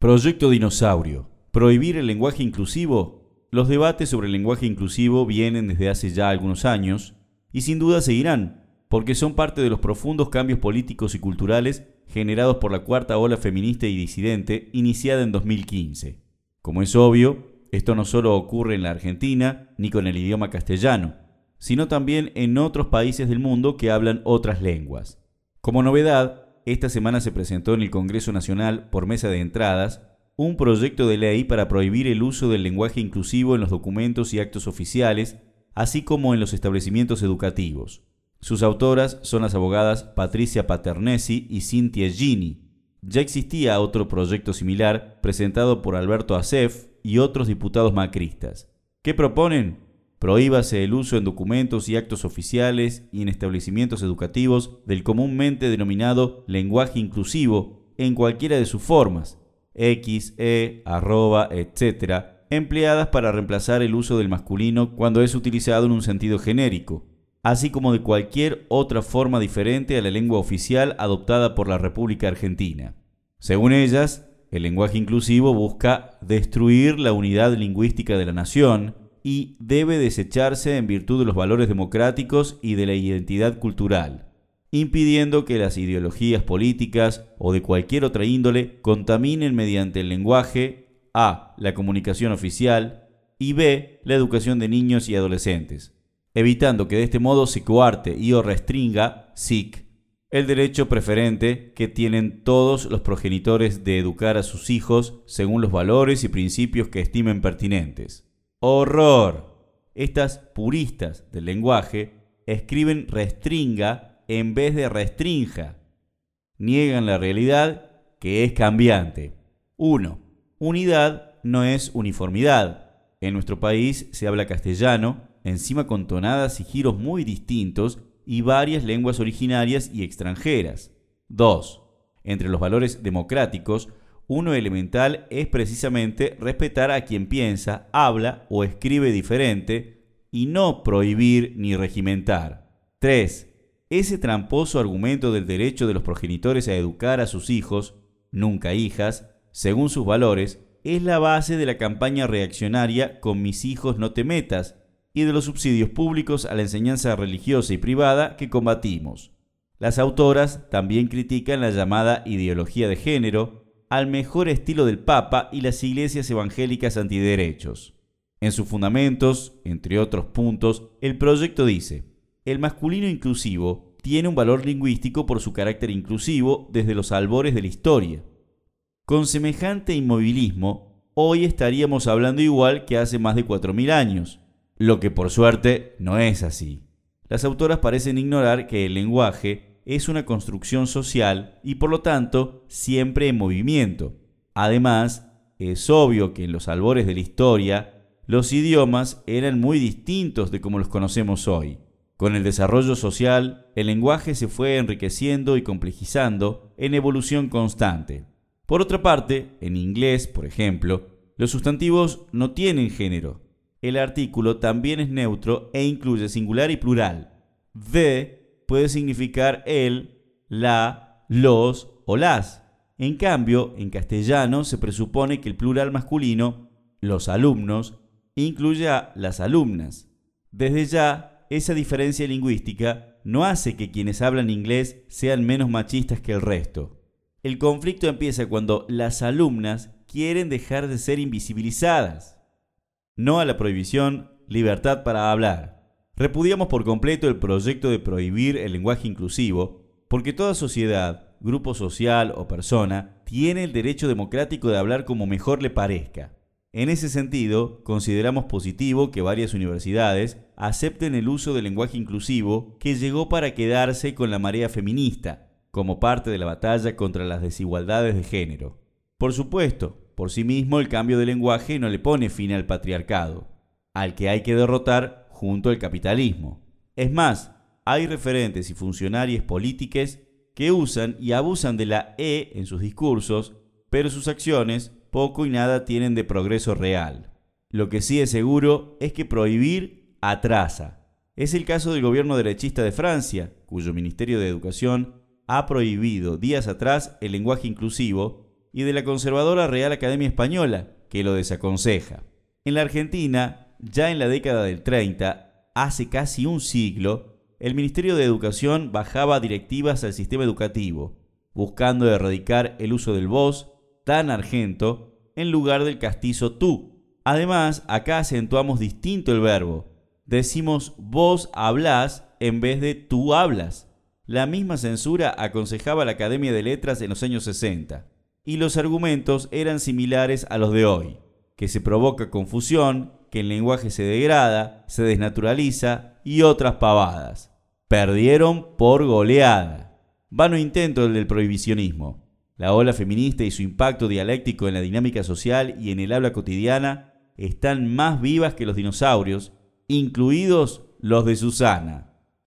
[0.00, 1.28] Proyecto Dinosaurio.
[1.50, 3.48] ¿Prohibir el lenguaje inclusivo?
[3.50, 7.16] Los debates sobre el lenguaje inclusivo vienen desde hace ya algunos años
[7.50, 12.58] y sin duda seguirán, porque son parte de los profundos cambios políticos y culturales generados
[12.58, 16.22] por la cuarta ola feminista y disidente iniciada en 2015.
[16.62, 21.16] Como es obvio, esto no solo ocurre en la Argentina ni con el idioma castellano,
[21.58, 25.20] sino también en otros países del mundo que hablan otras lenguas.
[25.60, 30.02] Como novedad, esta semana se presentó en el Congreso Nacional, por mesa de entradas,
[30.36, 34.38] un proyecto de ley para prohibir el uso del lenguaje inclusivo en los documentos y
[34.38, 35.38] actos oficiales,
[35.74, 38.02] así como en los establecimientos educativos.
[38.40, 42.62] Sus autoras son las abogadas Patricia Paternesi y Cintia Gini.
[43.02, 48.70] Ya existía otro proyecto similar presentado por Alberto Acef y otros diputados macristas.
[49.02, 49.87] ¿Qué proponen?
[50.18, 56.44] Prohíbase el uso en documentos y actos oficiales y en establecimientos educativos del comúnmente denominado
[56.48, 59.38] lenguaje inclusivo en cualquiera de sus formas,
[59.74, 65.92] X, E, arroba, etc., empleadas para reemplazar el uso del masculino cuando es utilizado en
[65.92, 67.06] un sentido genérico,
[67.42, 72.26] así como de cualquier otra forma diferente a la lengua oficial adoptada por la República
[72.26, 72.96] Argentina.
[73.38, 78.96] Según ellas, el lenguaje inclusivo busca destruir la unidad lingüística de la nación,
[79.30, 84.32] y debe desecharse en virtud de los valores democráticos y de la identidad cultural,
[84.70, 91.54] impidiendo que las ideologías políticas o de cualquier otra índole contaminen mediante el lenguaje a.
[91.58, 93.06] la comunicación oficial
[93.38, 94.00] y b.
[94.02, 95.94] la educación de niños y adolescentes,
[96.32, 99.84] evitando que de este modo se coarte y o restringa, SIC,
[100.30, 105.70] el derecho preferente que tienen todos los progenitores de educar a sus hijos según los
[105.70, 108.27] valores y principios que estimen pertinentes.
[108.60, 109.54] Horror.
[109.94, 112.14] Estas puristas del lenguaje
[112.44, 115.76] escriben restringa en vez de restrinja.
[116.58, 119.36] Niegan la realidad que es cambiante.
[119.76, 120.18] 1.
[120.58, 122.96] Unidad no es uniformidad.
[123.20, 128.82] En nuestro país se habla castellano, encima con tonadas y giros muy distintos y varias
[128.82, 130.90] lenguas originarias y extranjeras.
[131.28, 131.80] 2.
[132.24, 133.88] Entre los valores democráticos
[134.28, 141.54] uno elemental es precisamente respetar a quien piensa, habla o escribe diferente y no prohibir
[141.56, 142.70] ni regimentar.
[143.00, 143.48] 3.
[143.90, 147.94] Ese tramposo argumento del derecho de los progenitores a educar a sus hijos,
[148.30, 153.98] nunca hijas, según sus valores, es la base de la campaña reaccionaria con mis hijos
[153.98, 154.76] no te metas
[155.14, 159.32] y de los subsidios públicos a la enseñanza religiosa y privada que combatimos.
[159.78, 163.57] Las autoras también critican la llamada ideología de género,
[163.90, 167.94] al mejor estilo del Papa y las iglesias evangélicas antiderechos.
[168.40, 172.04] En sus fundamentos, entre otros puntos, el proyecto dice,
[172.44, 177.62] el masculino inclusivo tiene un valor lingüístico por su carácter inclusivo desde los albores de
[177.62, 178.22] la historia.
[179.04, 184.40] Con semejante inmovilismo, hoy estaríamos hablando igual que hace más de 4.000 años,
[184.76, 186.84] lo que por suerte no es así.
[187.28, 192.66] Las autoras parecen ignorar que el lenguaje es una construcción social y por lo tanto
[192.68, 194.16] siempre en movimiento.
[194.52, 200.50] Además, es obvio que en los albores de la historia, los idiomas eran muy distintos
[200.50, 201.78] de como los conocemos hoy.
[202.18, 208.26] Con el desarrollo social, el lenguaje se fue enriqueciendo y complejizando en evolución constante.
[208.66, 211.06] Por otra parte, en inglés, por ejemplo,
[211.38, 213.40] los sustantivos no tienen género.
[213.80, 217.32] El artículo también es neutro e incluye singular y plural.
[217.90, 218.37] The
[218.68, 222.62] puede significar el, la, los o las.
[222.98, 226.68] En cambio, en castellano se presupone que el plural masculino,
[227.00, 227.98] los alumnos,
[228.34, 230.10] incluye a las alumnas.
[230.50, 236.32] Desde ya, esa diferencia lingüística no hace que quienes hablan inglés sean menos machistas que
[236.32, 237.00] el resto.
[237.42, 242.38] El conflicto empieza cuando las alumnas quieren dejar de ser invisibilizadas.
[243.16, 245.77] No a la prohibición, libertad para hablar.
[246.18, 252.32] Repudiamos por completo el proyecto de prohibir el lenguaje inclusivo, porque toda sociedad, grupo social
[252.36, 256.32] o persona tiene el derecho democrático de hablar como mejor le parezca.
[256.72, 262.96] En ese sentido, consideramos positivo que varias universidades acepten el uso del lenguaje inclusivo que
[262.96, 268.16] llegó para quedarse con la marea feminista, como parte de la batalla contra las desigualdades
[268.16, 268.80] de género.
[269.18, 273.46] Por supuesto, por sí mismo el cambio de lenguaje no le pone fin al patriarcado,
[273.94, 276.60] al que hay que derrotar junto al capitalismo.
[276.96, 277.52] Es más,
[277.84, 280.18] hay referentes y funcionarios políticos
[280.56, 283.54] que usan y abusan de la E en sus discursos,
[283.88, 287.30] pero sus acciones poco y nada tienen de progreso real.
[287.70, 291.06] Lo que sí es seguro es que prohibir atrasa.
[291.36, 296.66] Es el caso del gobierno derechista de Francia, cuyo Ministerio de Educación ha prohibido días
[296.66, 302.24] atrás el lenguaje inclusivo y de la conservadora Real Academia Española, que lo desaconseja.
[302.64, 308.16] En la Argentina, ya en la década del 30, hace casi un siglo, el Ministerio
[308.16, 311.18] de Educación bajaba directivas al sistema educativo,
[311.54, 313.72] buscando erradicar el uso del vos,
[314.04, 317.02] tan argento, en lugar del castizo tú.
[317.24, 319.92] Además, acá acentuamos distinto el verbo.
[320.24, 323.88] Decimos vos hablás en vez de tú hablas.
[324.24, 328.06] La misma censura aconsejaba la Academia de Letras en los años 60,
[328.44, 331.18] y los argumentos eran similares a los de hoy,
[331.56, 337.52] que se provoca confusión, que el lenguaje se degrada, se desnaturaliza y otras pavadas.
[337.88, 339.98] Perdieron por goleada.
[340.30, 342.28] Vano intento el del prohibicionismo.
[342.56, 346.32] La ola feminista y su impacto dialéctico en la dinámica social y en el habla
[346.32, 349.52] cotidiana están más vivas que los dinosaurios,
[349.86, 352.17] incluidos los de Susana.